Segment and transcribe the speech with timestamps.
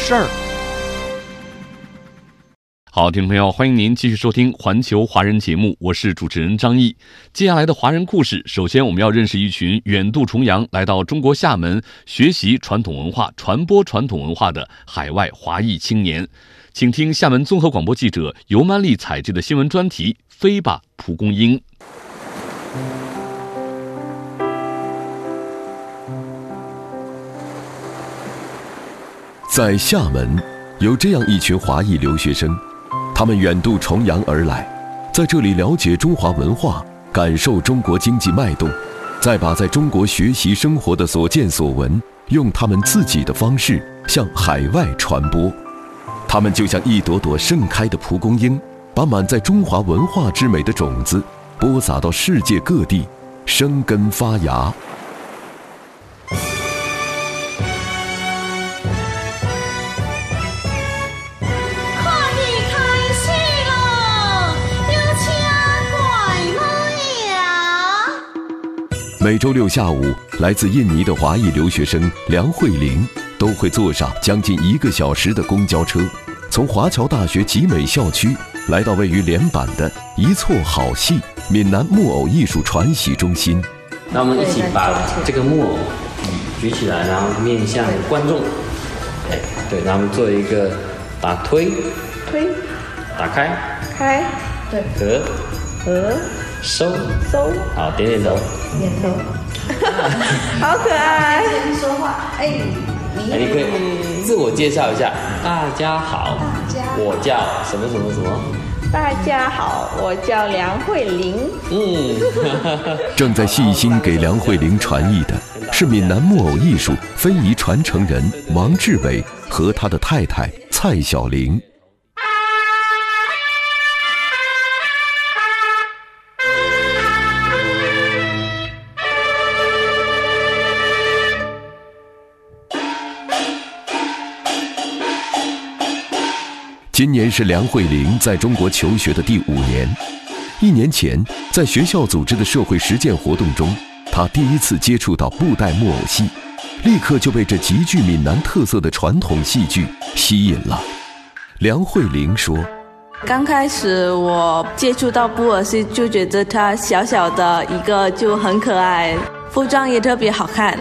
[0.00, 0.26] 事儿。
[2.92, 6.96] 好，听众朋友，欢迎您继续收听《环球华人》节目，我是主持人张毅。
[7.32, 16.26] 接下来的华人故事，首先我们要认识一群远渡重洋来到中国厦门学习传统文化、传播传统文化的海外华裔青年。
[16.72, 21.58] 请听厦门综合广播记者尤曼丽采制的新闻专题《飞吧，蒲公英》。
[29.50, 30.40] 在厦门，
[30.78, 32.56] 有这样一群华裔留学生，
[33.12, 34.64] 他们远渡重洋而来，
[35.12, 38.70] 在这里了解中华文化，感受中国经济脉动，
[39.20, 45.52] 再把在中国学习生活的所见所闻，用他们自己的方式向海外传播。
[46.28, 48.56] 他们就像一朵朵盛开的蒲公英，
[48.94, 51.20] 把满载中华文化之美的种子
[51.58, 53.04] 播撒到世界各地，
[53.46, 54.72] 生根发芽。
[69.22, 70.02] 每周六下午，
[70.38, 73.06] 来自印尼的华裔留学生梁慧玲
[73.38, 76.00] 都会坐上将近一个小时的公交车，
[76.48, 78.34] 从华侨大学集美校区
[78.68, 83.62] 来到位于连板的一撮好戏闽南木偶艺术传习中心。
[84.10, 85.78] 那我们一起把这个木偶
[86.58, 88.40] 举起来，然后面向观众。
[89.30, 89.38] 哎，
[89.68, 90.70] 对，然后我们做一个
[91.20, 91.70] 打推
[92.30, 92.48] 推，
[93.18, 93.54] 打开
[93.98, 94.24] 开，
[94.70, 95.22] 对，合
[95.84, 96.16] 合。
[96.62, 96.92] 收
[97.30, 98.36] 收，好，点点头，
[98.78, 99.08] 点头，
[100.60, 101.42] 好可爱。
[101.42, 102.52] 跟说话，哎，
[103.16, 105.10] 你，你可以自我介绍一下。
[105.42, 108.28] 大家好，大家我叫什么什么什么。
[108.92, 111.36] 大家好，我叫梁慧玲。
[111.70, 112.20] 嗯，
[113.16, 115.34] 正在细心给梁慧玲传译的
[115.72, 118.22] 是闽南木偶艺术非遗传承人
[118.52, 121.60] 王志伟和他的太太蔡小玲。
[137.00, 139.88] 今年是梁慧玲在中国求学的第五年。
[140.60, 141.18] 一年前，
[141.50, 143.74] 在学校组织的社会实践活动中，
[144.12, 146.28] 她第一次接触到布袋木偶戏，
[146.84, 150.78] 立刻就被这极具闽南特色的传统戏剧吸引了。
[151.60, 152.58] 梁慧玲说
[153.24, 159.16] ：“刚开始我接触到布偶戏，就觉得它小小的一个就很可爱，
[159.50, 160.78] 服装也特别好看。”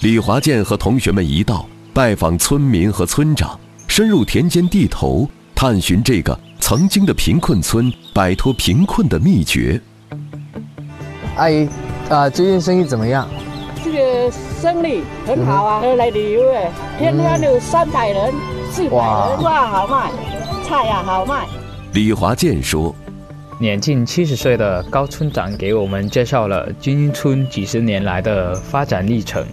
[0.00, 9.80] 李华健和同学们一道拜访村民和村长，深入田间地头，探寻这个曾经的贫困村摆脱贫困的秘诀。
[11.36, 11.68] 阿姨，
[12.10, 13.28] 啊，最近生意怎么样？
[13.82, 14.30] 这个
[14.60, 18.34] 生意很好啊，来旅游的，天天有三百人、
[18.72, 20.12] 四百人，哇，好卖，
[20.64, 21.46] 菜呀好卖。
[21.92, 22.94] 李华健说。
[23.60, 29.46] 年近七十岁的高村长给我们介绍了金英村几十年来的发展历程。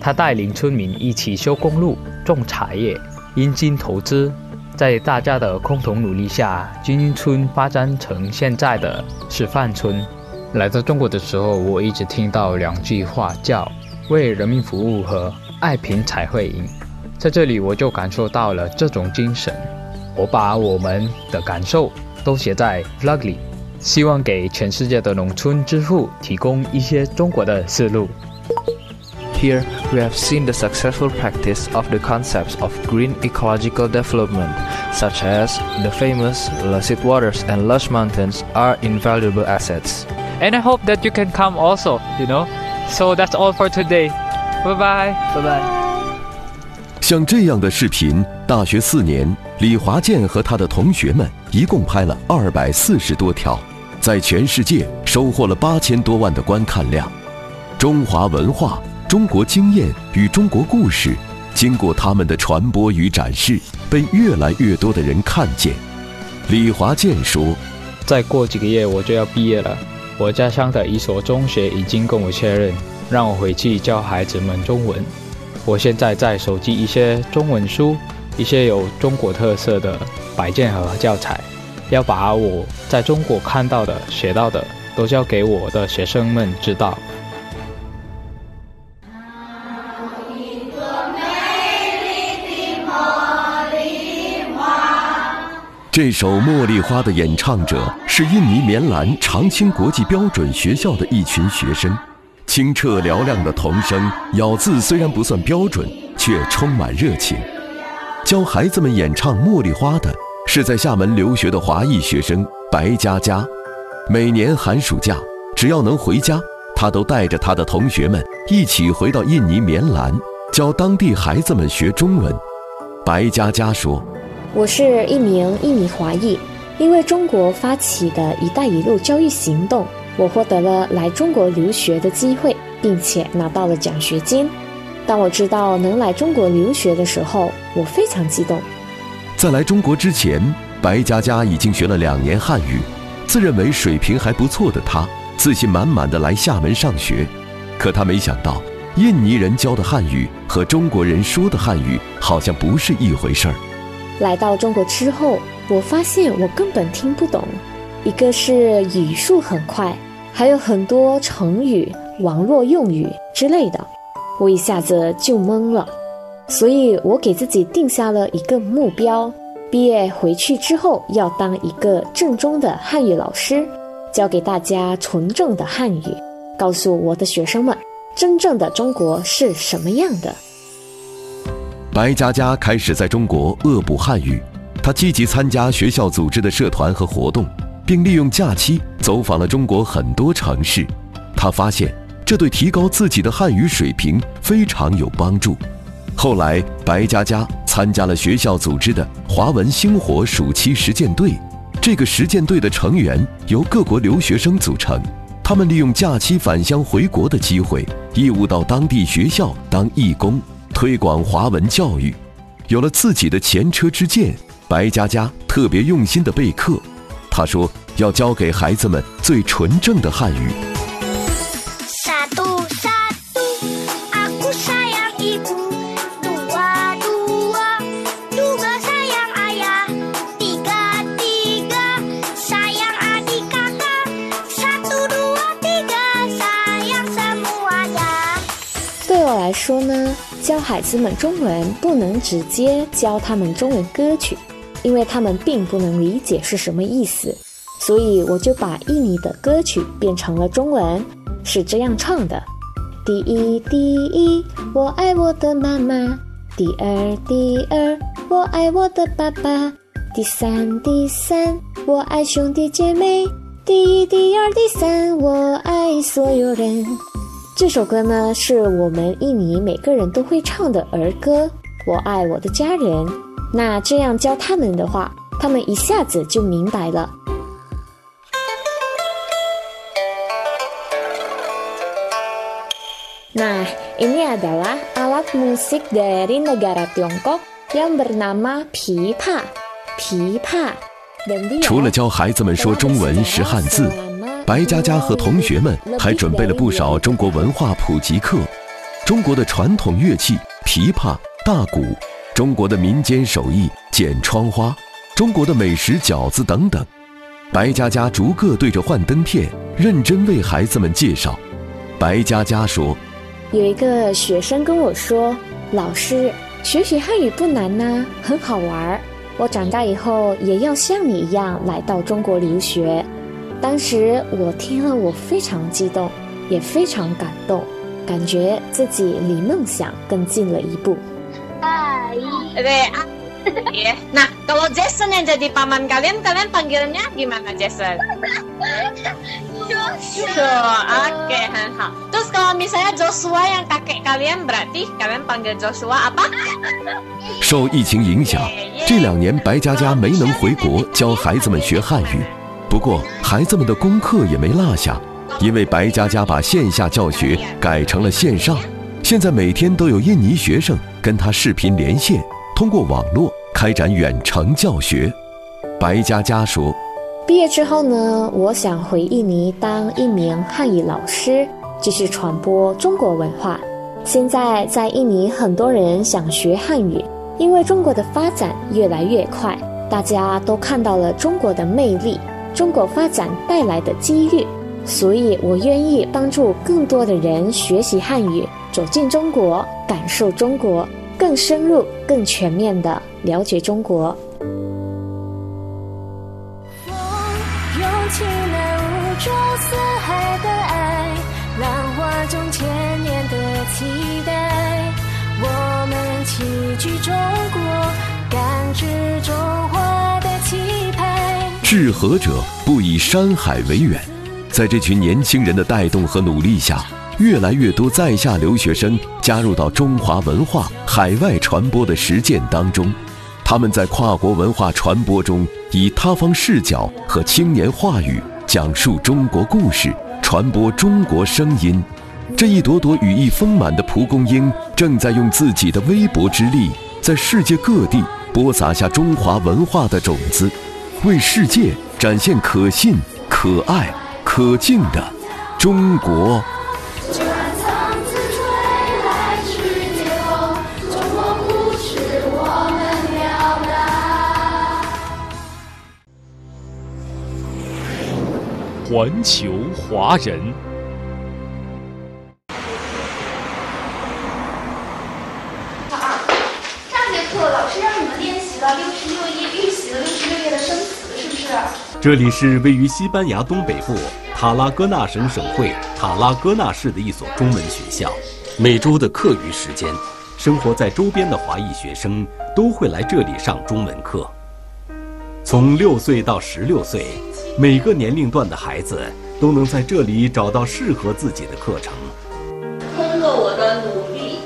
[0.00, 2.98] 他带领村民一起修公路、种茶叶、
[3.36, 4.32] 引进投资，
[4.76, 10.04] 在大家的共同努力下，金英村发展成现在的示范村。
[10.54, 13.70] 来到中国的时候，我一直听到两句话，叫
[14.08, 16.64] “为人民服务”和“爱拼才会赢”。
[17.18, 19.54] 在这里，我就感受到了这种精神。
[20.16, 21.92] 我把我们的感受
[22.24, 23.38] 都写在 vlog 里。
[23.80, 28.08] 希望给全世界的农村支付提供一些中国的思路。
[29.34, 34.51] Here we have seen the successful practice of the concepts of green ecological development,
[34.93, 40.05] such as the famous Lucid Waters and Lush Mountains are invaluable assets.
[40.41, 42.47] And I hope that you can come also, you know.
[42.89, 44.09] So that's all for today.
[44.63, 45.15] Bye bye.
[45.33, 45.83] Bye bye.
[47.01, 53.59] 像这样的视频，大学四年，李华健和他的同学们一共拍了二百四十多条。
[53.99, 57.09] 在全世界收获了八千多万的观看量，
[57.77, 61.16] 中华文化、 中国经验与中国故事，
[61.54, 65.72] 经过他们的传播与展示，被越来越多的人看见。
[66.50, 67.56] 李华健说
[68.04, 69.74] ：“再过几个月我就要毕业了，
[70.18, 72.74] 我家乡的一所中学已经跟我确认，
[73.08, 75.02] 让我回去教孩子们中文。
[75.64, 77.96] 我现在在收集一些中文书，
[78.36, 79.98] 一些有中国特色的
[80.36, 81.40] 摆件和教材。”
[81.88, 84.62] 要把我在中国看到的、学到的
[84.94, 86.98] 都教给我的学生们知道。
[96.00, 101.92] 这首《茉莉花》的演唱者是印尼棉兰长青国际标准学校的一群学生，
[102.46, 107.36] 清澈嘹亮的童声，咬字虽然不算标准，却充满热情。
[108.24, 110.14] 教孩子们演唱《茉莉花》的
[110.46, 113.44] 是在厦门留学的华裔学生白佳佳。
[114.08, 115.16] 每年寒暑假，
[115.56, 116.40] 只要能回家，
[116.76, 120.16] 他都带着他的同学们一起回到印尼棉兰，
[120.52, 122.32] 教当地孩子们学中文。
[123.04, 124.00] 白佳佳说。
[124.54, 126.38] 我是一名印尼华裔，
[126.78, 129.86] 因为中国发起的一带一路教育行动，
[130.16, 134.48] 我获得了来中国留学的机会，并且拿到了奖学金。
[135.06, 138.58] 当我知道能来中国留学的时候，我非常激动。
[139.36, 140.42] 在来中国之前，
[140.80, 142.80] 白佳佳已经学了两年汉语，
[143.26, 147.26] 自认为水平还不错的她，自信满满的来厦门上学。
[147.78, 148.62] 可她没想到，
[148.96, 153.54] 印尼人教的汉语和中国人说的汉语好像不是一回事儿。
[154.18, 157.42] 来到中国之后，我发现我根本听不懂，
[158.04, 159.96] 一个是语速很快，
[160.32, 163.78] 还有很多成语、网络用语之类的，
[164.40, 165.88] 我一下子就懵了。
[166.48, 169.32] 所以我给自己定下了一个目标：
[169.70, 173.66] 毕业回去之后要当一个正宗的汉语老师，
[174.12, 176.02] 教给大家纯正的汉语，
[176.58, 177.76] 告诉我的学生们，
[178.16, 180.34] 真正的中国是什么样的。
[181.98, 184.40] 白佳佳开始在中国恶补汉语，
[184.80, 187.44] 她积极参加学校组织的社团和活动，
[187.84, 190.86] 并利用假期走访了中国很多城市。
[191.34, 191.92] 她发现
[192.24, 195.56] 这对提高自己的汉语水平非常有帮助。
[196.14, 201.32] 后来，白佳佳参加了学校组织的华文星火暑期实践队。
[201.82, 205.02] 这个实践队的成员由各国留学生组成，
[205.42, 210.40] 他们利用假期返乡回国的机会，义务到当地学校当义工。
[210.74, 212.14] 推广华文教育，
[212.68, 214.34] 有了自己的前车之鉴，
[214.68, 216.80] 白佳佳特别用心的备课。
[217.30, 220.52] 她说要教给孩子们最纯正的汉语。
[239.06, 240.16] 对我来说呢？
[240.48, 244.34] 教孩子们中文不能直接教他们中文歌曲，
[244.82, 247.36] 因为他们并不能理解是什么意思，
[247.78, 251.04] 所以我就把印尼的歌曲变成了中文，
[251.44, 252.42] 是这样唱的：
[253.04, 256.18] 第一，第一，我爱我的妈妈；
[256.56, 257.98] 第二，第二，
[258.30, 259.70] 我爱我的爸爸；
[260.14, 263.26] 第三，第三，我爱兄弟姐妹；
[263.66, 266.86] 第一，第二，第三，我爱所有人。
[267.58, 271.50] 这首歌呢，是我们印尼每个人都会唱的儿歌。
[271.88, 273.04] 我爱我的家人，
[273.52, 275.10] 那这样教他们的话，
[275.40, 277.10] 他们一下子就明白了。
[283.34, 283.66] Nah,
[283.98, 287.40] ini adalah alat musik dari negara Tiongkok
[287.74, 289.42] yang bernama pipa.
[289.98, 290.74] Pipa.
[291.60, 293.90] 除了教孩子们说中文、识汉字。
[294.48, 298.38] 白佳佳和同学们还准备了不少中国文化普及课，
[299.04, 301.14] 中国的传统乐器琵琶、
[301.44, 301.84] 大鼓，
[302.34, 304.74] 中国的民间手艺剪窗花，
[305.14, 306.82] 中国的美食饺子等等。
[307.52, 311.38] 白佳佳逐个对着幻灯片，认真为孩子们介绍。
[311.98, 312.96] 白佳佳说
[313.52, 315.36] ：“有一个学生跟我说，
[315.72, 318.98] 老师，学习汉语不难呐，很好玩。
[319.36, 323.04] 我长大以后也要像你一样来到中国留学。”
[323.60, 326.10] 当时我听了，我非常激动，
[326.48, 327.64] 也非常感动，
[328.06, 330.96] 感觉自己离梦想更近了一步。
[331.60, 332.14] 哎，
[332.54, 333.02] 对啊
[334.14, 337.98] ，Nah, kalau Jason yang jadi paman kalian, kalian panggilnya gimana Jason?
[339.68, 341.90] Joshua, oke, 很好。
[342.12, 346.30] Terus kalau misalnya Joshua yang kakek kalian, berarti kalian panggil Joshua apa?
[347.42, 348.40] 受疫情影响，
[348.86, 352.22] 这两年白佳佳没能回国教孩子们学汉语。
[352.70, 355.00] 不过，孩子们的功课也没落下，
[355.40, 358.58] 因为白佳佳把线下教学改成了线上，
[359.02, 362.22] 现在每天都有印尼学生跟他视频连线，
[362.54, 365.10] 通过网络开展远程教学。
[365.80, 366.74] 白佳佳说
[367.26, 371.48] ：“毕业之后呢，我想回印尼当一名汉语老师，
[371.80, 373.58] 继续传播中国文化。
[374.04, 377.02] 现在在印尼，很多人想学汉语，
[377.38, 379.56] 因为中国的发展越来越快，
[379.88, 382.20] 大家都看到了中国的魅力。”
[382.58, 384.44] 中国发展带来的机遇，
[384.84, 390.84] 所以我愿意帮助更多的人学习汉语，走进中国，感受中国，
[391.16, 394.12] 更深入、更全面的了解中国。
[411.80, 414.02] 治和者不以山海为远，
[414.50, 416.84] 在这群年轻人的带动和努力下，
[417.18, 422.92] 越来越多在下留学生加入到中华文化海外传播的实践当中。
[423.44, 431.80] 他们在跨国文化传播中，以他方视角和青年话语讲述中国故事，传播中国声音。
[432.36, 440.50] 这一朵朵羽翼丰满的蒲公英，正在用自己的微薄之力，在世界各地播撒下中华文化的种子，
[441.04, 442.96] 为世界展现可信、
[443.28, 445.02] 可爱、可敬的
[445.56, 446.42] 中国。
[458.90, 460.40] 环球华人。
[465.90, 466.18] 啊
[466.90, 470.74] 上节课老师让你们练习了六十六页，预习了六十六页的生，
[472.00, 473.94] 这里是位于西班牙东北部
[474.34, 478.12] 塔拉戈纳省省会塔拉戈纳市的一所中文学校。
[478.56, 479.92] 每周的课余时间，
[480.38, 484.28] 生活在周边的华裔学生都会来这里上中文课。
[485.42, 487.06] 从六岁到十六岁，
[487.58, 489.00] 每个年龄段的孩子
[489.40, 491.92] 都能在这里找到适合自己的课程。
[492.96, 494.40] 通过我的努力，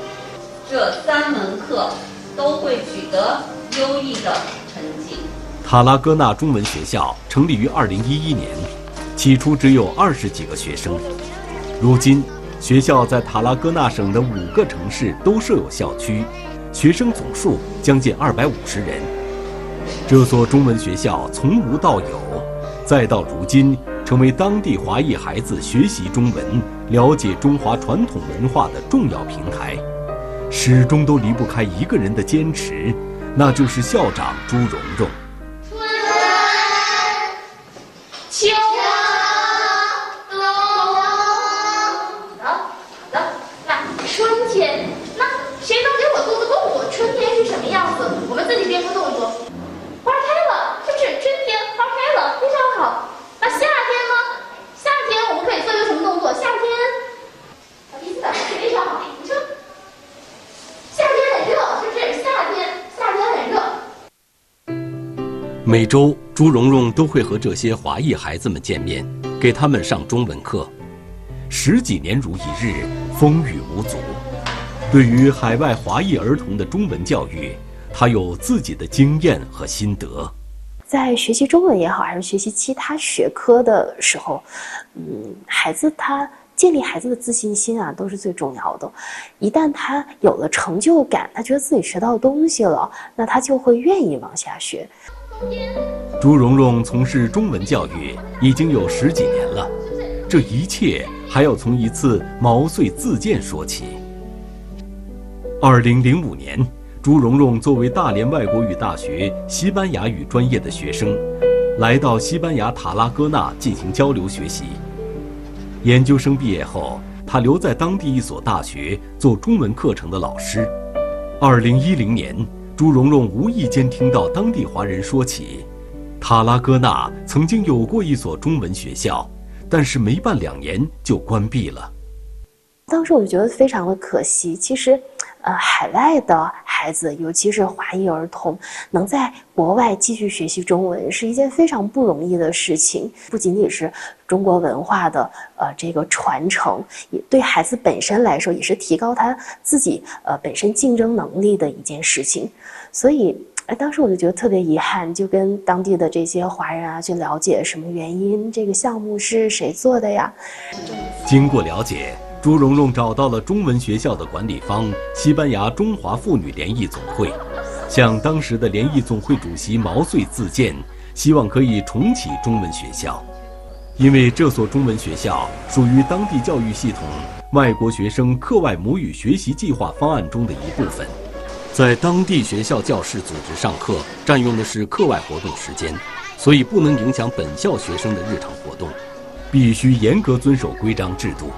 [0.71, 1.91] 这三门课
[2.37, 3.43] 都会取得
[3.79, 4.62] 优异的成绩。
[5.73, 8.51] 塔拉戈纳中文学校成立于2011年，
[9.17, 11.01] 起初只有二十几个学生，
[11.81, 12.23] 如今
[12.61, 16.27] 学校在塔拉戈纳省的五个城市都设有校区，
[16.75, 19.01] 学生总数将近二百五十人。
[20.07, 22.21] 这所中文学校从无到有，
[22.85, 26.45] 再到如今成为当地华裔孩子学习中文、
[26.91, 29.79] 了解中华传统文化的重要平台，
[30.51, 32.95] 始终都离不开一个人的坚持，
[33.35, 35.09] 那就是校长朱蓉蓉。
[38.35, 38.49] 秋
[40.31, 40.95] 冬，好
[42.41, 42.73] 的，好
[43.13, 43.21] 的，
[43.69, 45.29] 那春天，那
[45.61, 46.89] 谁能给我做个动作？
[46.91, 48.09] 春天是什么样子？
[48.31, 49.33] 我们自己编个动作。
[50.03, 50.17] 花开
[50.49, 52.41] 了，是不是春天花开了？
[52.41, 53.13] 非常好。
[53.39, 53.69] 那夏天
[54.09, 54.15] 呢？
[54.75, 56.33] 夏天我们可以做一个什么动作？
[56.33, 56.65] 夏天，
[57.93, 58.23] 小鼻子
[58.59, 59.03] 非常好。
[59.23, 59.37] 你说，
[60.91, 62.01] 夏天很热，是不是？
[62.25, 63.55] 夏天，夏天很热。
[65.73, 69.07] 每周，朱蓉蓉都会和这些华裔孩子们见面，
[69.41, 70.69] 给他们上中文课。
[71.49, 72.85] 十几年如一日，
[73.19, 73.97] 风雨无阻。
[74.93, 77.53] 对于海外华裔儿童的中文教育，
[77.91, 80.31] 他有自己的经验和心得。
[80.85, 84.43] 在学习中文也好，还是学习其他学科的时候，
[84.95, 88.93] 嗯，孩子他建立孩子的自信心啊，都是最重要的。
[89.39, 94.87] 一旦他有了成就感，他觉得自己学到东西了，那他就会愿意往下学。
[96.21, 99.69] 朱蓉蓉从事中文教育已经有十几年了，
[100.29, 103.85] 这一切还要从一次毛遂自荐说起。
[105.61, 106.59] 二零零五年。
[107.03, 111.19] 朱蓉蓉作为大连外国语大学西班牙语专业的学生，
[111.81, 114.67] 来到西班牙塔拉戈纳进行交流学习。
[115.83, 120.65] 研究生毕业后，他留在当地一所大学做中文课程的老师。
[121.41, 122.37] 二零一零年，
[122.75, 125.65] 朱蓉蓉无意间听到当地华人说起，
[126.19, 129.29] 塔拉戈纳曾经有过一所中文学校，
[129.69, 131.93] 但是没办两年就关闭了。
[132.87, 134.57] 当时我就觉得非常的可惜。
[134.57, 135.01] 其实，
[135.43, 138.59] 呃，海外的孩子，尤其是华裔儿童，
[138.91, 143.11] 能在国外继续学习中文，是一件非常不容易的事情。
[143.31, 143.91] 不仅仅是
[144.27, 152.51] 中国文化的呃这个传承，也对孩子本身来说，也是提高他自己呃本身竞争能力的一件事情。
[152.93, 153.35] 所以，
[153.67, 160.33] 哎，当时我就觉得特别遗憾，就跟当地的这些华人啊去了解什么原因，这个项目是谁做的呀？
[161.27, 162.15] 经过了解。
[162.43, 167.33] 朱蓉蓉找到了中文学校的管理方——西班牙中华妇女联谊总会，
[167.89, 170.75] 向当时的联谊总会主席毛遂自荐，
[171.15, 173.23] 希望可以重启中文学校。
[173.97, 177.03] 因为这所中文学校属于当地教育系统
[177.53, 181.07] 外国学生课外母语学习计划方案中的一部分，
[181.73, 185.99] 在当地学校教室组织上课，占用的是课外活动时间，
[186.37, 188.91] 所以不能影响本校学生的日常活动。
[189.51, 191.51] 必须严格遵守规章制度。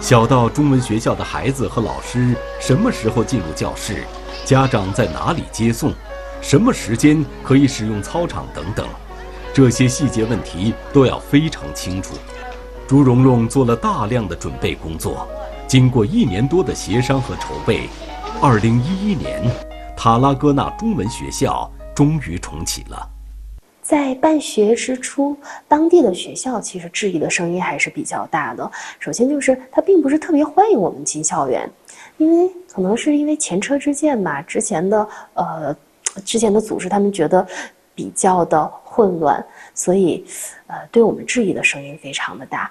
[0.00, 4.04] 小到中文学校的孩子和老师什么时候进入教室，
[4.44, 5.92] 家长在哪里接送，
[6.40, 8.84] 什么时间可以使用操场等等，
[9.54, 12.14] 这些细节问题都要非常清楚。
[12.88, 15.26] 朱蓉蓉做了大量的准备工作，
[15.68, 17.88] 经过一年多的协商和筹备，
[18.40, 19.42] 二零一一年，
[19.96, 23.08] 塔拉戈纳中文学校终于重启了。
[23.82, 25.36] 在办学之初，
[25.68, 28.68] 当地的学校其实质疑的声音还是比较大的。
[28.98, 31.68] 首先就是他并不是特别欢迎我们进校园，
[32.16, 35.76] 因为可能是因为前车之鉴吧，之前的呃
[36.24, 37.46] 之前的组织他们觉得
[37.94, 40.24] 比较的混乱，所以
[40.66, 42.70] 呃对我们质疑的声音非常的大。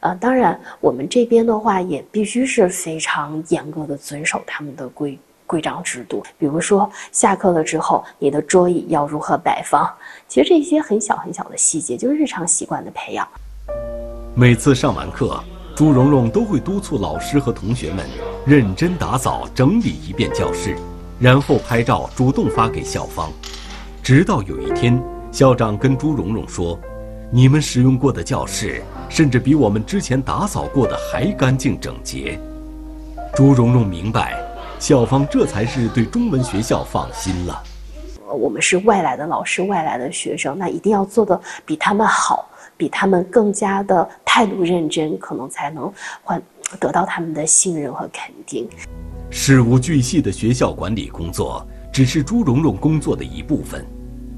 [0.00, 5.18] 呃，当然我们这边的话也必须是非常严格的遵守他们的规。
[5.46, 9.92] 规章制度，比如说下课了之后，你的桌椅要如何摆放？
[10.28, 13.26] 其实这些很小很小的细节，就是日常习惯的培养。
[14.32, 15.42] 每次上完课，
[15.74, 18.06] 朱蓉蓉都会督促老师和同学们
[18.46, 20.76] 认真打扫整理一遍教室，
[21.18, 23.28] 然后拍照主动发给校方。
[24.04, 26.78] 直到有一天，校长跟朱蓉蓉说
[27.30, 32.38] ：“你们使用过的教室，甚至比我们之前打扫过的还干净整洁。”
[33.34, 34.34] 朱蓉蓉明白。
[34.80, 37.62] 校方这才是对中文学校放心了。
[38.26, 46.42] 我们是外来的老师，外来的学生，那一定要做的比他们好，比他们更加的态度认真，可能才能换
[46.80, 48.66] 得到他们的信任和肯定。
[49.28, 53.84] 事无巨细的学校管理工作只是朱蓉蓉工作的一部分，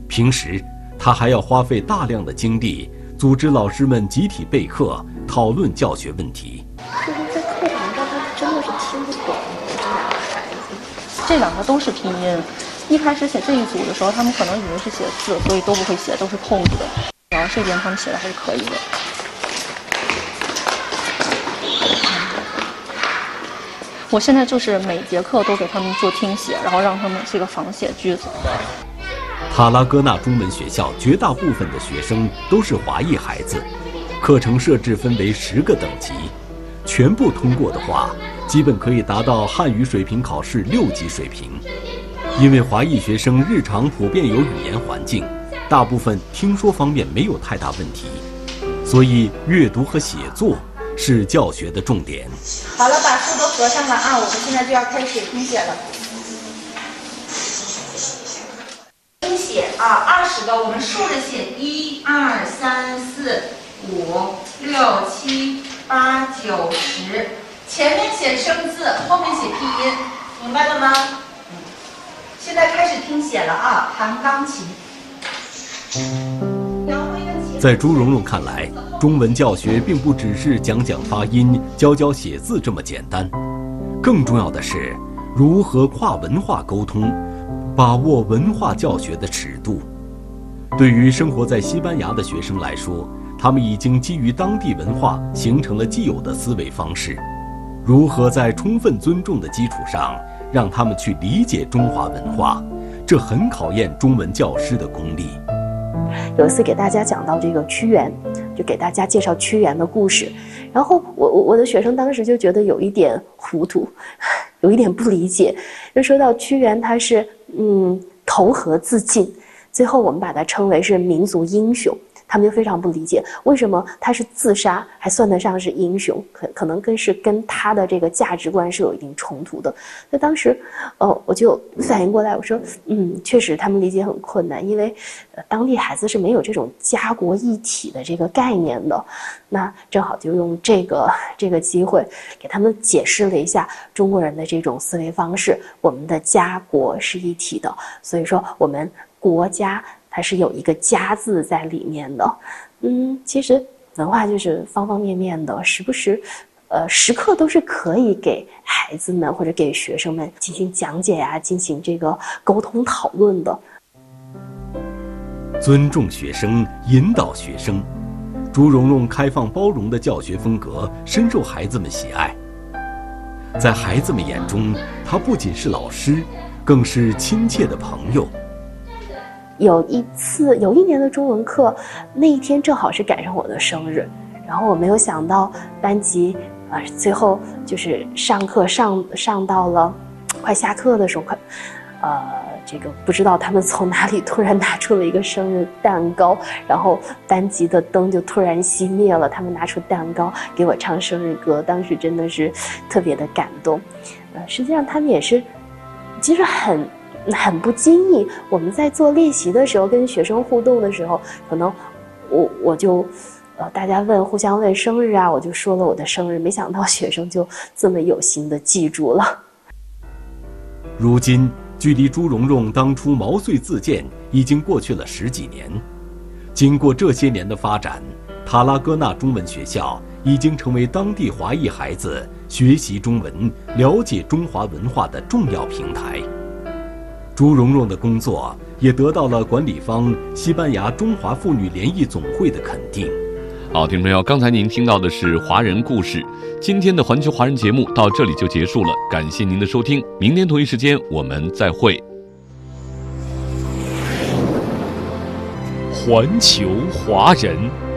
[0.08, 0.60] 平时
[1.04, 2.88] 他还要花费大量的精力
[3.18, 6.64] 组织老师们集体备课，讨论教学问题。
[7.04, 9.34] 就是在课堂上，他真的是听不懂。
[11.26, 12.40] 这两个都是拼音，
[12.88, 16.86] 一开始写这一组的时候，他们可能以为是写字，所以都不会写，都是空着的。
[17.30, 18.72] 然后这边他们写的还是可以的。
[24.08, 28.28] 我现在就是每节课都给他们做听写，然后让他们这个仿写句子。
[29.54, 33.62] 塔拉戈纳中文学校绝大部分的学生都是华裔孩子，
[34.22, 36.14] 课程设置分为十个等级，
[36.86, 38.08] 全部通过的话。
[38.48, 41.60] 基本可以达到汉语水平考试六级水平，
[42.40, 45.22] 因为华裔学生日常普遍有语言环境，
[45.68, 48.06] 大部分听说方面没有太大问题，
[48.86, 50.56] 所以阅读和写作
[50.96, 52.26] 是教学的重点。
[52.78, 55.76] 好了，把书都合上了啊，我们现在就要开始听写了。
[59.20, 63.42] 听写啊，二十个，我们竖着写，一二三四
[63.90, 64.78] 五六
[65.10, 67.28] 七八九十。
[67.68, 69.92] 前面写生字，后面写拼音，
[70.42, 70.92] 明白了吗？
[72.38, 74.66] 现在开始听写了啊，弹钢琴。
[77.60, 83.30] 在朱蓉蓉看来，中文教学并不只是讲讲发音、教教写字这么简单，
[84.02, 84.96] 更重要的是
[85.36, 87.02] 如何跨文化沟通，
[87.74, 89.80] 把握文化教学的尺度。
[90.76, 93.08] 对于生活在西班牙的学生来说，
[93.38, 97.16] 他们已经基于当地文化形成了既有的思维方式。
[97.84, 100.20] 如何在充分尊重的基础上，
[100.52, 102.62] 让他们去理解中华文化，
[103.06, 105.28] 这很考验中文教师的功力。
[106.36, 108.12] 有一次给大家讲到这个屈原，
[108.54, 110.30] 就给大家介绍屈原的故事，
[110.72, 113.88] 然后我我我的学生当时就觉得有一点糊涂，
[114.60, 115.54] 有一点不理解。
[115.94, 119.32] 就说到屈原，他是嗯投河自尽，
[119.70, 121.96] 最后我们把它称为是民族英雄。
[122.32, 126.24] 他们就非常不理解，为什么他是自杀还算得上是英雄？
[126.32, 129.74] 可可能跟是跟他的这个价值观是有一定冲突的。
[130.08, 130.58] 那当时，
[130.96, 134.94] 呃，我就反应过来，我说，嗯，确实他们理解很困难，因为，
[135.34, 139.04] 呃，当地孩子是没有这种家国一体的这个概念的。
[139.50, 142.02] 那正好就用这个这个机会，
[142.38, 145.60] 给他们解释了一下中国人的这种思维方式。
[145.82, 148.90] 我们的家国是一体的，所以说我们
[149.20, 149.84] 国家。
[150.14, 152.36] 它是有一个“家”字在里面的，
[152.82, 153.64] 嗯，其实
[153.96, 156.20] 文化就是方方面面的，时不时，
[156.68, 163.58] 呃，时刻都是可以给孩子们或者给学生们进行讲解呀，进行这个沟通讨论的。
[165.58, 167.82] 尊重学生，引导学生，
[168.52, 172.36] 朱蓉蓉开放包容的教学风格深受孩子们喜爱。
[173.58, 174.74] 在孩子们眼中，
[175.06, 176.22] 他不仅是老师，
[176.64, 178.28] 更是亲切的朋友。
[179.58, 181.74] 有一次，有一年的中文课，
[182.14, 184.08] 那一天正好是赶上我的生日，
[184.46, 186.36] 然后我没有想到班级，
[186.70, 189.94] 呃，最后就是上课上上到了
[190.40, 191.38] 快下课的时候，快，
[192.00, 192.20] 呃，
[192.64, 196.36] 这个不知道他们从哪里突然拿出了一个生日蛋糕，
[196.66, 202.50] 然后班级的灯就突然熄灭了，他们拿出蛋糕给我唱生日歌，当时真的是
[202.88, 203.80] 特别的感动。
[204.34, 205.42] 呃，实际上他们也是，
[206.20, 206.88] 其实很
[207.30, 208.26] 很不经意。
[208.50, 211.72] 我们在做练习的时候，跟学生互动的时候，可能
[212.28, 213.06] 我我就
[213.58, 219.38] 呃大家问互相问生日啊，我就说了我的生日，没想到学生就这么有心的记住了。
[220.98, 225.70] 如今，距离朱蓉蓉当初毛遂自荐已经过去了十几年。
[226.54, 228.02] 经过这些年的发展，
[228.44, 236.22] 塔拉戈纳中文学校已经成为当地华裔孩子学习中文、了解中华文化的重要平台。
[237.34, 243.08] 朱蓉蓉的工作也得到了管理方西班牙中华妇女联谊总会的肯定。
[243.72, 246.22] 好，听众朋友，刚才您听到的是华人故事。
[246.60, 251.98] 今天的环球华人节目到这里就结束了，感谢您的收听，明天同一时间我们再会。
[255.90, 257.91] 环球华人。